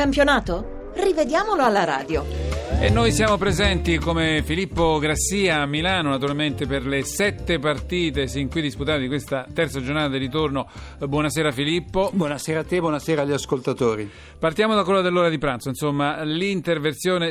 campionato? 0.00 0.92
Rivediamolo 0.94 1.62
alla 1.62 1.84
radio. 1.84 2.24
E 2.80 2.88
noi 2.88 3.12
siamo 3.12 3.36
presenti 3.36 3.98
come 3.98 4.42
Filippo 4.42 4.96
Grassia 4.96 5.60
a 5.60 5.66
Milano, 5.66 6.08
naturalmente 6.08 6.66
per 6.66 6.86
le 6.86 7.04
sette 7.04 7.58
partite 7.58 8.26
sin 8.26 8.48
qui 8.48 8.62
disputate 8.62 9.00
di 9.00 9.08
questa 9.08 9.46
terza 9.52 9.82
giornata 9.82 10.08
di 10.08 10.16
ritorno. 10.16 10.66
Buonasera 10.98 11.52
Filippo. 11.52 12.08
Buonasera 12.14 12.60
a 12.60 12.64
te, 12.64 12.80
buonasera 12.80 13.20
agli 13.20 13.32
ascoltatori. 13.32 14.10
Partiamo 14.38 14.74
da 14.74 14.84
quello 14.84 15.02
dell'ora 15.02 15.28
di 15.28 15.36
pranzo, 15.36 15.68
insomma, 15.68 16.22
l'Inter 16.22 16.80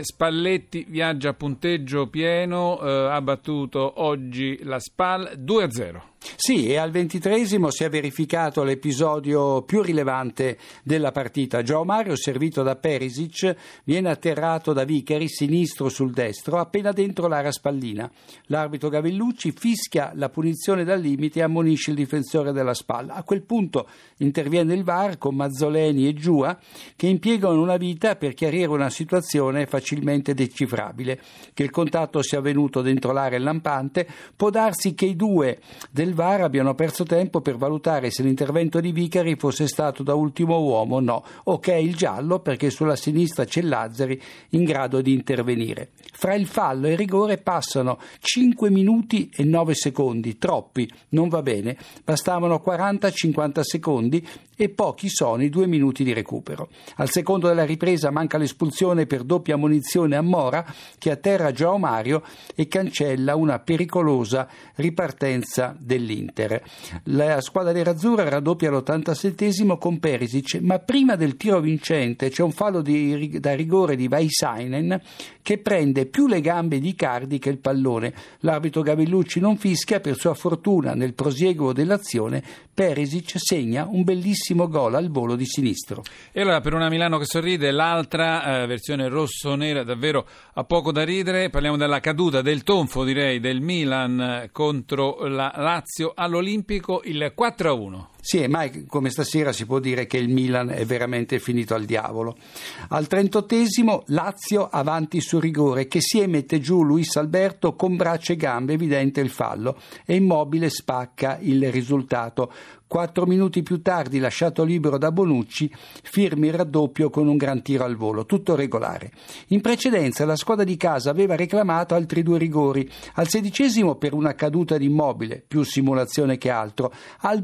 Spalletti 0.04 0.86
viaggia 0.88 1.29
a 1.29 1.33
punteggio 1.33 2.05
pieno, 2.05 2.79
eh, 2.81 3.09
ha 3.09 3.21
battuto 3.21 3.93
oggi 4.04 4.59
la 4.61 4.79
SPAL 4.79 5.39
2-0. 5.39 6.01
Sì, 6.36 6.67
e 6.67 6.75
al 6.75 6.91
ventitresimo 6.91 7.71
si 7.71 7.85
è 7.85 7.89
verificato 7.89 8.63
l'episodio 8.63 9.62
più 9.62 9.81
rilevante 9.81 10.57
della 10.84 11.11
partita. 11.11 11.61
Gio 11.63 11.85
Mario, 11.85 12.17
servito 12.17 12.61
da 12.61 12.75
Perisic, 12.75 13.55
viene 13.85 14.09
atterrato 14.09 14.73
da 14.73 14.84
Vicheri 14.84 15.30
sinistro 15.30 15.88
sul 15.88 16.11
destro, 16.11 16.58
appena 16.58 16.91
dentro 16.91 17.27
l'area 17.27 17.52
spallina. 17.52 18.09
L'arbitro 18.47 18.89
Gavellucci 18.89 19.52
fischia 19.52 20.11
la 20.16 20.30
punizione 20.30 20.84
dal 20.84 20.99
limite 20.99 21.39
e 21.39 21.44
ammonisce 21.44 21.91
il 21.91 21.95
difensore 21.95 22.52
della 22.52 22.73
spalla. 22.73 23.13
A 23.13 23.23
quel 23.23 23.44
punto 23.44 23.88
interviene 24.17 24.73
il 24.73 24.83
VAR 24.83 25.17
con 25.17 25.36
Mazzoleni 25.36 26.05
e 26.05 26.13
Giua 26.13 26.58
che 26.97 27.08
impiegano 27.08 27.61
una 27.61 27.77
vita 27.77 28.17
per 28.17 28.33
chiarire 28.33 28.67
una 28.67 28.89
situazione 28.89 29.67
facilmente 29.67 30.33
decifrabile. 30.33 31.22
Che 31.53 31.63
il 31.63 31.70
contatto 31.70 32.22
sia 32.22 32.39
avvenuto 32.39 32.81
dentro 32.81 33.13
l'area 33.13 33.39
lampante 33.39 34.05
può 34.36 34.49
darsi 34.49 34.94
che 34.94 35.05
i 35.05 35.16
due 35.16 35.59
del 35.89 36.09
del 36.09 36.16
VAR 36.16 36.41
abbiano 36.41 36.73
perso 36.73 37.04
tempo 37.04 37.40
per 37.40 37.55
valutare 37.55 38.09
se 38.09 38.23
l'intervento 38.23 38.80
di 38.80 38.91
Vicari 38.91 39.36
fosse 39.36 39.67
stato 39.67 40.02
da 40.02 40.16
ultimo 40.16 40.59
uomo 40.59 40.95
o 40.95 41.00
no, 41.00 41.23
o 41.44 41.59
che 41.59 41.73
è 41.73 41.78
il 41.78 41.95
giallo 41.95 42.39
perché 42.39 42.72
sulla 42.72 42.95
sinistra 42.95 43.45
c'è 43.45 43.61
Lazzari 43.61 44.20
in 44.50 44.64
grado 44.64 45.02
di 45.02 45.14
intervenire. 45.14 45.92
Fra 46.11 46.33
il 46.33 46.48
fallo 46.48 46.88
e 46.88 46.94
il 46.94 46.98
rigore 46.98 47.38
passano 47.38 48.00
5 48.20 48.72
minuti 48.72 49.30
e 49.31 49.44
9 49.44 49.75
secondi, 49.75 50.38
troppi, 50.39 50.89
non 51.09 51.30
va 51.30 51.44
bene, 51.44 51.78
bastavano 52.03 52.61
40-50 52.66 53.59
secondi 53.61 54.28
e 54.61 54.67
pochi 54.67 55.07
sono 55.07 55.41
i 55.41 55.47
due 55.47 55.67
minuti 55.67 56.03
di 56.03 56.11
recupero. 56.11 56.67
Al 56.97 57.09
secondo 57.09 57.47
della 57.47 57.63
ripresa 57.63 58.11
manca 58.11 58.38
l'espulsione 58.38 59.05
per 59.05 59.23
doppia 59.23 59.55
munizione 59.55 60.17
a 60.17 60.21
Mora 60.21 60.65
che 60.97 61.11
atterra 61.11 61.53
Gio 61.53 61.77
Mario 61.77 62.23
e 62.53 62.67
cancella 62.67 63.37
una 63.37 63.59
pericolosa 63.59 64.49
ripartenza 64.75 65.73
dell'Inter. 65.80 66.61
La 67.05 67.39
squadra 67.39 67.71
nerazzurra 67.71 68.27
raddoppia 68.27 68.67
all'87 68.67 69.77
con 69.77 69.97
Perisic, 69.97 70.55
ma 70.55 70.77
prima 70.80 71.15
del 71.15 71.37
tiro 71.37 71.61
vincente 71.61 72.27
c'è 72.27 72.43
un 72.43 72.52
fallo 72.52 72.81
di, 72.81 73.39
da 73.39 73.55
rigore 73.55 73.95
di 73.95 74.09
Vaisainen 74.09 75.02
che 75.41 75.57
prende 75.59 76.05
più 76.05 76.27
le 76.27 76.41
gambe 76.41 76.80
di 76.80 76.95
Cardi 76.95 77.39
che 77.39 77.49
il 77.49 77.59
pallone. 77.59 78.13
L'arbitro 78.39 78.81
Gavellucci 78.81 79.39
non 79.39 79.55
fischia, 79.55 80.02
per 80.02 80.17
sua 80.17 80.33
fortuna 80.33 80.95
nel 80.95 81.13
prosieguo 81.13 81.71
dell'azione 81.71 82.43
Perisic 82.73 83.33
segna 83.35 83.87
un 83.89 84.03
bellissimo 84.03 84.47
bellissimo 84.50 84.67
gol 84.67 84.95
al 84.95 85.09
volo 85.09 85.36
di 85.36 85.45
sinistro. 85.45 86.03
E 86.31 86.42
allora 86.42 86.61
per 86.61 86.73
una 86.73 86.89
Milano 86.89 87.17
che 87.17 87.25
sorride, 87.25 87.72
l'altra 87.72 88.64
eh, 88.64 88.67
versione 88.67 89.08
rosso-nera 89.08 89.83
davvero 89.83 90.25
ha 90.53 90.64
poco 90.64 90.92
da 90.92 91.03
ridere, 91.03 91.50
parliamo 91.50 91.78
della 91.78 92.00
caduta 92.00 92.42
del 92.42 92.64
tonfo 92.64 93.03
direi 93.03 93.39
del 93.39 93.61
Milan 93.61 94.20
eh, 94.20 94.50
contro 94.52 95.27
la 95.27 95.53
Lazio 95.55 96.14
all'Olimpico 96.16 97.02
il 97.03 97.33
4-1. 97.38 98.05
Sì, 98.22 98.45
ma 98.48 98.70
come 98.88 99.09
stasera 99.09 99.53
si 99.53 99.66
può 99.66 99.80
dire 99.80 100.06
che 100.06 100.17
il 100.17 100.30
Milan 100.30 100.70
è 100.70 100.86
veramente 100.86 101.39
finito 101.39 101.73
al 101.73 101.86
diavolo. 101.86 102.38
Al 102.89 103.08
38 103.08 104.04
Lazio 104.08 104.67
avanti 104.70 105.21
su 105.21 105.39
rigore 105.39 105.88
che 105.88 106.02
si 106.02 106.23
mette 106.27 106.60
giù 106.60 106.83
Luis 106.83 107.16
Alberto 107.16 107.76
con 107.76 107.95
braccia 107.95 108.33
e 108.33 108.36
gambe, 108.36 108.73
evidente 108.73 109.21
il 109.21 109.30
fallo, 109.30 109.80
e 110.05 110.16
Immobile 110.16 110.70
spacca 110.70 111.38
il 111.42 111.71
risultato. 111.71 112.52
Quattro 112.89 113.27
minuti 113.27 113.61
più 113.61 113.83
tardi, 113.83 114.17
lasciato 114.17 114.64
libero 114.64 114.98
da 114.98 115.11
Bonucci, 115.11 115.72
firma 116.02 116.48
il 116.48 116.54
raddoppio 116.54 117.11
con 117.11 117.27
un 117.27 117.38
gran 117.38 117.61
tiro 117.61 117.83
al 117.83 117.95
volo, 117.95 118.26
tutto 118.26 118.55
regolare. 118.55 119.11
In 119.49 119.61
precedenza 119.61 120.26
la 120.26 120.36
squadra 120.36 120.64
di 120.64 120.76
casa 120.76 121.11
aveva 121.11 121.36
reclamato 121.36 121.93
altri 121.93 122.23
due 122.23 122.39
rigori, 122.39 122.89
al 123.14 123.27
sedicesimo 123.27 123.93
per 123.93 124.14
una 124.16 124.33
caduta 124.33 124.80
di 124.80 124.86
immobile, 124.86 125.43
più 125.48 125.61
simulazione 125.61 126.39
che 126.39 126.49
altro, 126.49 126.92
al 127.20 127.43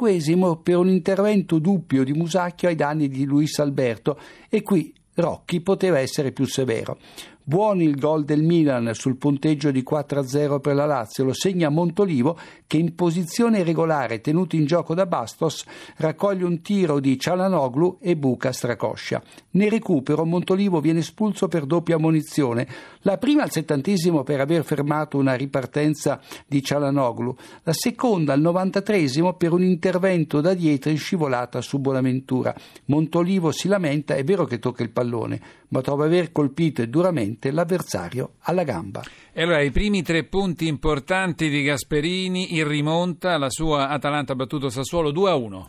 venticinquesimo 0.00 0.56
per 0.56 0.76
un 0.76 0.88
intervento 0.88 1.58
dubbio 1.58 2.02
di 2.04 2.12
Musacchio 2.12 2.68
ai 2.68 2.74
danni 2.74 3.08
di 3.08 3.24
Luis 3.24 3.58
Alberto 3.58 4.18
e 4.48 4.62
qui 4.62 4.92
Rocchi 5.14 5.60
poteva 5.60 5.98
essere 5.98 6.32
più 6.32 6.46
severo. 6.46 6.98
Buoni 7.42 7.84
il 7.84 7.98
gol 7.98 8.24
del 8.24 8.42
Milan 8.42 8.90
sul 8.92 9.16
punteggio 9.16 9.70
di 9.70 9.82
4-0 9.82 10.60
per 10.60 10.74
la 10.74 10.84
Lazio, 10.84 11.24
lo 11.24 11.32
segna 11.32 11.70
Montolivo 11.70 12.38
che 12.66 12.76
in 12.76 12.94
posizione 12.94 13.64
regolare 13.64 14.20
tenuto 14.20 14.56
in 14.56 14.66
gioco 14.66 14.94
da 14.94 15.06
Bastos 15.06 15.64
raccoglie 15.96 16.44
un 16.44 16.60
tiro 16.60 17.00
di 17.00 17.18
Cialanoglu 17.18 17.96
e 17.98 18.14
buca 18.14 18.52
Stracoscia. 18.52 19.22
Nel 19.52 19.70
recupero 19.70 20.26
Montolivo 20.26 20.80
viene 20.80 20.98
espulso 20.98 21.48
per 21.48 21.64
doppia 21.64 21.98
munizione, 21.98 22.68
la 23.00 23.16
prima 23.16 23.42
al 23.42 23.50
settantesimo 23.50 24.22
per 24.22 24.40
aver 24.40 24.62
fermato 24.62 25.16
una 25.16 25.34
ripartenza 25.34 26.20
di 26.46 26.62
Cialanoglu, 26.62 27.34
la 27.62 27.72
seconda 27.72 28.34
al 28.34 28.40
novantatresimo 28.40 29.32
per 29.32 29.52
un 29.52 29.62
intervento 29.62 30.42
da 30.42 30.52
dietro 30.52 30.90
in 30.90 30.98
scivolata 30.98 31.62
su 31.62 31.78
Bonaventura. 31.78 32.54
Montolivo 32.84 33.50
si 33.50 33.66
lamenta, 33.66 34.14
è 34.14 34.22
vero 34.24 34.44
che 34.44 34.58
tocca 34.58 34.82
il 34.82 34.90
pallone, 34.90 35.40
ma 35.68 35.80
trova 35.80 36.04
aver 36.04 36.32
colpito 36.32 36.84
duramente 36.86 37.29
l'avversario 37.50 38.34
alla 38.40 38.64
gamba. 38.64 39.02
E 39.32 39.42
allora 39.42 39.60
i 39.62 39.70
primi 39.70 40.02
tre 40.02 40.24
punti 40.24 40.66
importanti 40.66 41.48
di 41.48 41.62
Gasperini 41.62 42.56
in 42.56 42.66
rimonta, 42.66 43.38
la 43.38 43.50
sua 43.50 43.88
Atalanta 43.88 44.32
ha 44.32 44.36
battuto 44.36 44.68
Sassuolo 44.68 45.10
2 45.10 45.30
a 45.30 45.34
1. 45.34 45.68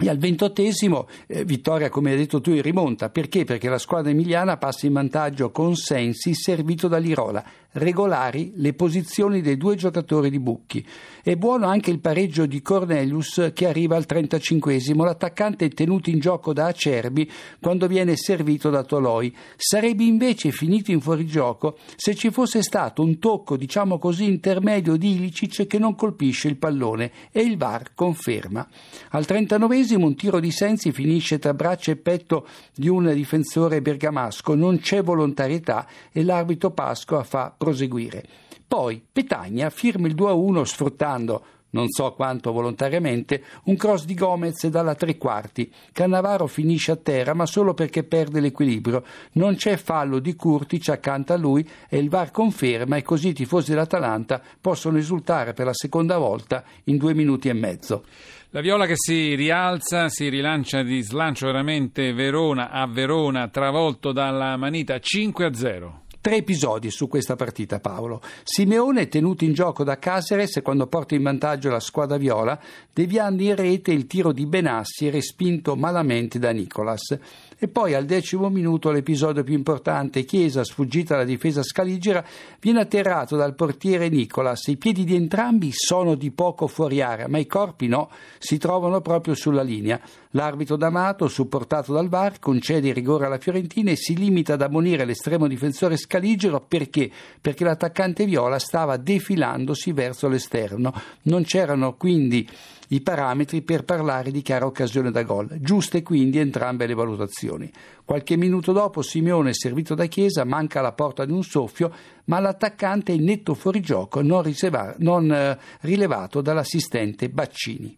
E 0.00 0.08
al 0.08 0.18
ventottesimo 0.18 1.08
eh, 1.26 1.44
vittoria, 1.44 1.88
come 1.88 2.12
hai 2.12 2.16
detto 2.16 2.40
tu, 2.40 2.52
in 2.52 2.62
rimonta. 2.62 3.10
Perché? 3.10 3.44
Perché 3.44 3.68
la 3.68 3.78
squadra 3.78 4.10
emiliana 4.10 4.56
passa 4.56 4.86
in 4.86 4.92
vantaggio 4.92 5.50
con 5.50 5.74
Sensi 5.74 6.34
servito 6.34 6.86
da 6.86 6.98
Lirola. 6.98 7.44
Regolari 7.72 8.52
le 8.56 8.72
posizioni 8.72 9.42
dei 9.42 9.56
due 9.58 9.76
giocatori 9.76 10.30
di 10.30 10.38
Bucchi. 10.38 10.84
È 11.22 11.36
buono 11.36 11.66
anche 11.66 11.90
il 11.90 12.00
pareggio 12.00 12.46
di 12.46 12.62
Cornelius 12.62 13.50
che 13.52 13.66
arriva 13.66 13.96
al 13.96 14.06
35esimo. 14.08 15.04
L'attaccante 15.04 15.66
è 15.66 15.68
tenuto 15.68 16.08
in 16.08 16.18
gioco 16.18 16.54
da 16.54 16.66
Acerbi 16.66 17.30
quando 17.60 17.86
viene 17.86 18.16
servito 18.16 18.70
da 18.70 18.82
Toloi. 18.82 19.34
Sarebbe 19.56 20.04
invece 20.04 20.50
finito 20.50 20.90
in 20.92 21.00
fuorigioco 21.00 21.76
se 21.96 22.14
ci 22.14 22.30
fosse 22.30 22.62
stato 22.62 23.02
un 23.02 23.18
tocco, 23.18 23.56
diciamo 23.56 23.98
così, 23.98 24.24
intermedio 24.24 24.96
di 24.96 25.16
Ilicic 25.16 25.66
che 25.66 25.78
non 25.78 25.94
colpisce 25.94 26.48
il 26.48 26.56
pallone 26.56 27.10
e 27.30 27.42
il 27.42 27.58
VAR 27.58 27.92
conferma. 27.94 28.66
Al 29.10 29.26
39 29.26 29.76
un 29.96 30.14
tiro 30.16 30.40
di 30.40 30.50
Sensi 30.50 30.92
finisce 30.92 31.38
tra 31.38 31.54
braccia 31.54 31.92
e 31.92 31.96
petto 31.96 32.46
di 32.74 32.88
un 32.88 33.12
difensore 33.12 33.82
bergamasco, 33.82 34.54
non 34.54 34.78
c'è 34.78 35.02
volontarietà 35.02 35.86
e 36.10 36.24
l'arbitro 36.24 36.70
Pasqua 36.70 37.22
fa 37.22 37.54
proseguire. 37.58 38.24
Poi 38.66 39.02
Petagna 39.12 39.68
firma 39.68 40.06
il 40.06 40.14
2-1 40.14 40.62
sfruttando 40.62 41.44
non 41.70 41.90
so 41.90 42.12
quanto 42.12 42.52
volontariamente, 42.52 43.42
un 43.64 43.76
cross 43.76 44.04
di 44.04 44.14
Gomez 44.14 44.66
dalla 44.68 44.94
tre 44.94 45.18
quarti. 45.18 45.70
Cannavaro 45.92 46.46
finisce 46.46 46.92
a 46.92 46.96
terra, 46.96 47.34
ma 47.34 47.44
solo 47.44 47.74
perché 47.74 48.04
perde 48.04 48.40
l'equilibrio. 48.40 49.04
Non 49.32 49.56
c'è 49.56 49.76
fallo 49.76 50.18
di 50.18 50.34
Curtic 50.34 50.88
accanto 50.88 51.34
a 51.34 51.36
lui 51.36 51.68
e 51.88 51.98
il 51.98 52.08
VAR 52.08 52.30
conferma 52.30 52.96
e 52.96 53.02
così 53.02 53.28
i 53.28 53.34
tifosi 53.34 53.70
dell'Atalanta 53.70 54.40
possono 54.60 54.96
esultare 54.96 55.52
per 55.52 55.66
la 55.66 55.74
seconda 55.74 56.16
volta 56.16 56.64
in 56.84 56.96
due 56.96 57.12
minuti 57.12 57.48
e 57.48 57.52
mezzo. 57.52 58.04
La 58.50 58.62
Viola 58.62 58.86
che 58.86 58.96
si 58.96 59.34
rialza, 59.34 60.08
si 60.08 60.30
rilancia 60.30 60.82
di 60.82 61.02
slancio 61.02 61.46
veramente 61.46 62.14
Verona 62.14 62.70
a 62.70 62.86
Verona, 62.86 63.48
travolto 63.48 64.12
dalla 64.12 64.56
manita 64.56 64.98
5 64.98 65.44
a 65.44 65.52
0. 65.52 66.02
Tre 66.28 66.36
episodi 66.36 66.90
su 66.90 67.08
questa 67.08 67.36
partita, 67.36 67.80
Paolo. 67.80 68.20
Simeone 68.42 69.08
tenuto 69.08 69.44
in 69.44 69.54
gioco 69.54 69.82
da 69.82 69.98
Caceres 69.98 70.60
quando 70.62 70.86
porta 70.86 71.14
in 71.14 71.22
vantaggio 71.22 71.70
la 71.70 71.80
squadra 71.80 72.18
viola, 72.18 72.60
deviando 72.92 73.42
in 73.42 73.56
rete 73.56 73.92
il 73.92 74.06
tiro 74.06 74.32
di 74.32 74.44
Benassi 74.44 75.08
respinto 75.08 75.74
malamente 75.74 76.38
da 76.38 76.50
Nicolas. 76.50 77.18
E 77.60 77.66
poi 77.66 77.94
al 77.94 78.04
decimo 78.04 78.50
minuto 78.50 78.90
l'episodio 78.90 79.42
più 79.42 79.54
importante, 79.54 80.24
Chiesa, 80.24 80.64
sfuggita 80.64 81.14
dalla 81.14 81.24
difesa 81.24 81.62
scaligera, 81.62 82.22
viene 82.60 82.80
atterrato 82.80 83.34
dal 83.34 83.54
portiere 83.54 84.10
Nicolas. 84.10 84.66
I 84.66 84.76
piedi 84.76 85.04
di 85.04 85.14
entrambi 85.14 85.70
sono 85.72 86.14
di 86.14 86.30
poco 86.30 86.66
fuori 86.66 87.00
area, 87.00 87.26
ma 87.26 87.38
i 87.38 87.46
corpi 87.46 87.88
no, 87.88 88.10
si 88.36 88.58
trovano 88.58 89.00
proprio 89.00 89.34
sulla 89.34 89.62
linea. 89.62 89.98
L'arbitro 90.32 90.76
D'Amato, 90.76 91.26
supportato 91.26 91.94
dal 91.94 92.10
VAR, 92.10 92.38
concede 92.38 92.88
il 92.88 92.94
rigore 92.94 93.24
alla 93.24 93.38
Fiorentina 93.38 93.90
e 93.90 93.96
si 93.96 94.14
limita 94.14 94.52
ad 94.52 94.60
ammonire 94.60 95.06
l'estremo 95.06 95.48
difensore 95.48 95.96
scaligera 95.96 96.16
Scaligero 96.18 96.60
perché? 96.66 97.08
Perché 97.40 97.62
l'attaccante 97.62 98.24
viola 98.24 98.58
stava 98.58 98.96
defilandosi 98.96 99.92
verso 99.92 100.26
l'esterno. 100.26 100.92
Non 101.22 101.44
c'erano 101.44 101.94
quindi 101.94 102.48
i 102.88 103.00
parametri 103.00 103.62
per 103.62 103.84
parlare 103.84 104.32
di 104.32 104.42
chiara 104.42 104.66
occasione 104.66 105.12
da 105.12 105.22
gol. 105.22 105.60
Giuste 105.60 106.02
quindi 106.02 106.38
entrambe 106.38 106.86
le 106.86 106.94
valutazioni. 106.94 107.70
Qualche 108.04 108.36
minuto 108.36 108.72
dopo 108.72 109.00
Simeone, 109.00 109.54
servito 109.54 109.94
da 109.94 110.06
Chiesa, 110.06 110.44
manca 110.44 110.80
alla 110.80 110.92
porta 110.92 111.24
di 111.24 111.30
un 111.30 111.44
soffio, 111.44 111.92
ma 112.24 112.40
l'attaccante 112.40 113.12
è 113.12 113.14
in 113.14 113.22
netto 113.22 113.54
fuorigioco, 113.54 114.20
non, 114.20 114.42
riseva, 114.42 114.92
non 114.98 115.30
eh, 115.30 115.56
rilevato 115.82 116.40
dall'assistente 116.40 117.28
Baccini. 117.28 117.96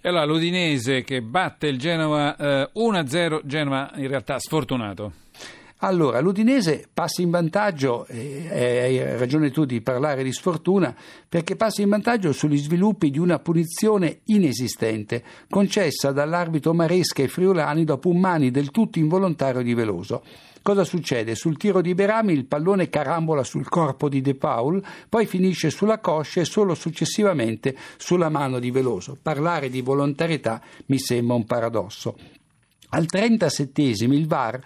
E 0.00 0.08
allora 0.08 0.24
l'Udinese 0.24 1.02
che 1.02 1.20
batte 1.20 1.66
il 1.66 1.78
Genova 1.78 2.34
eh, 2.36 2.70
1-0, 2.74 3.40
Genova 3.44 3.90
in 3.96 4.08
realtà 4.08 4.38
sfortunato. 4.38 5.12
Allora, 5.82 6.20
l'Udinese 6.20 6.86
passa 6.92 7.22
in 7.22 7.30
vantaggio, 7.30 8.04
eh, 8.06 8.48
hai 8.50 9.16
ragione 9.16 9.50
tu 9.50 9.64
di 9.64 9.80
parlare 9.80 10.22
di 10.22 10.30
sfortuna, 10.30 10.94
perché 11.26 11.56
passa 11.56 11.80
in 11.80 11.88
vantaggio 11.88 12.32
sugli 12.32 12.58
sviluppi 12.58 13.10
di 13.10 13.18
una 13.18 13.38
punizione 13.38 14.20
inesistente, 14.26 15.24
concessa 15.48 16.12
dall'arbitro 16.12 16.74
Maresca 16.74 17.22
ai 17.22 17.28
friulani 17.28 17.84
dopo 17.84 18.10
un 18.10 18.18
mani 18.18 18.50
del 18.50 18.70
tutto 18.70 18.98
involontario 18.98 19.62
di 19.62 19.72
Veloso. 19.72 20.22
Cosa 20.60 20.84
succede? 20.84 21.34
Sul 21.34 21.56
tiro 21.56 21.80
di 21.80 21.94
Berami 21.94 22.34
il 22.34 22.44
pallone 22.44 22.90
carambola 22.90 23.42
sul 23.42 23.66
corpo 23.66 24.10
di 24.10 24.20
De 24.20 24.34
Paul, 24.34 24.84
poi 25.08 25.24
finisce 25.24 25.70
sulla 25.70 25.98
coscia 25.98 26.42
e 26.42 26.44
solo 26.44 26.74
successivamente 26.74 27.74
sulla 27.96 28.28
mano 28.28 28.58
di 28.58 28.70
Veloso. 28.70 29.16
Parlare 29.20 29.70
di 29.70 29.80
volontarietà 29.80 30.60
mi 30.86 30.98
sembra 30.98 31.36
un 31.36 31.46
paradosso. 31.46 32.16
Al 32.92 33.06
37 33.06 33.82
il 33.82 34.26
VAR 34.26 34.60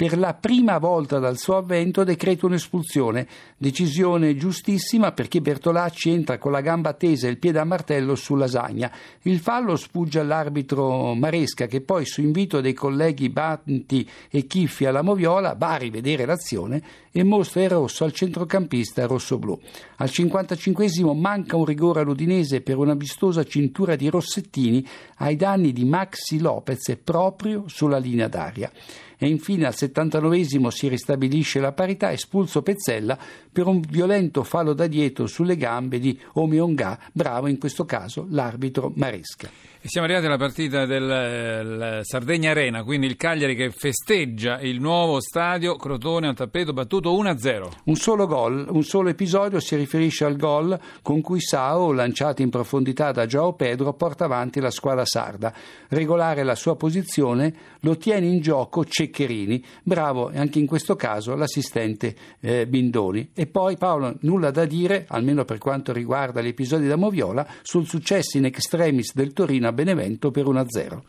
per 0.00 0.16
la 0.16 0.32
prima 0.32 0.78
volta 0.78 1.18
dal 1.18 1.36
suo 1.36 1.58
avvento 1.58 2.04
decreta 2.04 2.46
un'espulsione, 2.46 3.26
decisione 3.58 4.34
giustissima 4.34 5.12
perché 5.12 5.42
Bertolacci 5.42 6.08
entra 6.08 6.38
con 6.38 6.52
la 6.52 6.62
gamba 6.62 6.94
tesa 6.94 7.26
e 7.26 7.30
il 7.32 7.36
piede 7.36 7.58
a 7.58 7.64
martello 7.64 8.14
su 8.14 8.34
lasagna. 8.34 8.90
Il 9.24 9.40
fallo 9.40 9.76
sfugge 9.76 10.20
all'arbitro 10.20 11.12
Maresca 11.12 11.66
che 11.66 11.82
poi 11.82 12.06
su 12.06 12.22
invito 12.22 12.62
dei 12.62 12.72
colleghi 12.72 13.28
Banti 13.28 14.08
e 14.30 14.46
Chiffi 14.46 14.86
alla 14.86 15.02
Moviola 15.02 15.52
va 15.52 15.72
a 15.72 15.76
rivedere 15.76 16.24
l'azione 16.24 16.82
e 17.12 17.24
mostra 17.24 17.62
il 17.62 17.70
rosso 17.70 18.04
al 18.04 18.12
centrocampista 18.12 19.06
rosso-blu. 19.06 19.58
Al 19.96 20.10
55 20.10 21.14
manca 21.14 21.56
un 21.56 21.64
rigore 21.64 22.00
all'Udinese 22.00 22.60
per 22.60 22.76
una 22.76 22.94
vistosa 22.94 23.44
cintura 23.44 23.96
di 23.96 24.08
Rossettini 24.08 24.86
ai 25.16 25.36
danni 25.36 25.72
di 25.72 25.84
Maxi 25.84 26.38
Lopez 26.40 26.96
proprio 27.02 27.64
sulla 27.66 27.98
linea 27.98 28.28
d'aria 28.28 28.70
e 29.22 29.28
infine 29.28 29.66
al 29.66 29.74
79 29.74 30.70
si 30.70 30.88
ristabilisce 30.88 31.60
la 31.60 31.72
parità 31.72 32.10
espulso 32.10 32.62
Pezzella 32.62 33.18
per 33.52 33.66
un 33.66 33.80
violento 33.80 34.42
fallo 34.44 34.72
da 34.72 34.86
dietro 34.86 35.26
sulle 35.26 35.58
gambe 35.58 35.98
di 35.98 36.18
Omionga, 36.34 36.98
bravo 37.12 37.46
in 37.46 37.58
questo 37.58 37.84
caso 37.84 38.26
l'arbitro 38.30 38.90
Maresca. 38.94 39.50
E 39.82 39.88
siamo 39.88 40.06
arrivati 40.06 40.26
alla 40.26 40.38
partita 40.38 40.86
del 40.86 42.00
Sardegna 42.02 42.50
Arena, 42.50 42.82
quindi 42.82 43.06
il 43.06 43.16
Cagliari 43.16 43.54
che 43.54 43.70
festeggia 43.70 44.60
il 44.60 44.80
nuovo 44.80 45.20
stadio 45.20 45.76
Crotone 45.76 46.28
a 46.28 46.34
tappeto 46.34 46.72
battuto 47.00 47.16
1-0. 47.16 47.68
Un 47.84 47.96
solo 47.96 48.26
gol, 48.26 48.66
un 48.68 48.82
solo 48.82 49.08
episodio 49.08 49.58
si 49.58 49.74
riferisce 49.74 50.24
al 50.24 50.36
gol 50.36 50.78
con 51.02 51.20
cui 51.22 51.40
Sao, 51.40 51.92
lanciato 51.92 52.42
in 52.42 52.50
profondità 52.50 53.10
da 53.10 53.26
Joao 53.26 53.54
Pedro, 53.54 53.94
porta 53.94 54.26
avanti 54.26 54.60
la 54.60 54.70
squadra 54.70 55.04
sarda. 55.04 55.52
Regolare 55.88 56.42
la 56.42 56.54
sua 56.54 56.76
posizione 56.76 57.52
lo 57.80 57.96
tiene 57.96 58.26
in 58.26 58.40
gioco 58.40 58.84
Ceccherini, 58.84 59.64
bravo 59.82 60.30
anche 60.32 60.58
in 60.58 60.66
questo 60.66 60.94
caso 60.94 61.34
l'assistente 61.34 62.14
eh, 62.40 62.66
Bindoni. 62.66 63.30
E 63.34 63.46
poi 63.46 63.76
Paolo, 63.76 64.16
nulla 64.20 64.50
da 64.50 64.66
dire, 64.66 65.06
almeno 65.08 65.44
per 65.44 65.58
quanto 65.58 65.92
riguarda 65.92 66.42
gli 66.42 66.48
episodi 66.48 66.86
da 66.86 66.96
Moviola, 66.96 67.46
sul 67.62 67.86
successo 67.86 68.36
in 68.36 68.44
extremis 68.44 69.14
del 69.14 69.32
Torino 69.32 69.68
a 69.68 69.72
Benevento 69.72 70.30
per 70.30 70.44
1-0. 70.44 71.00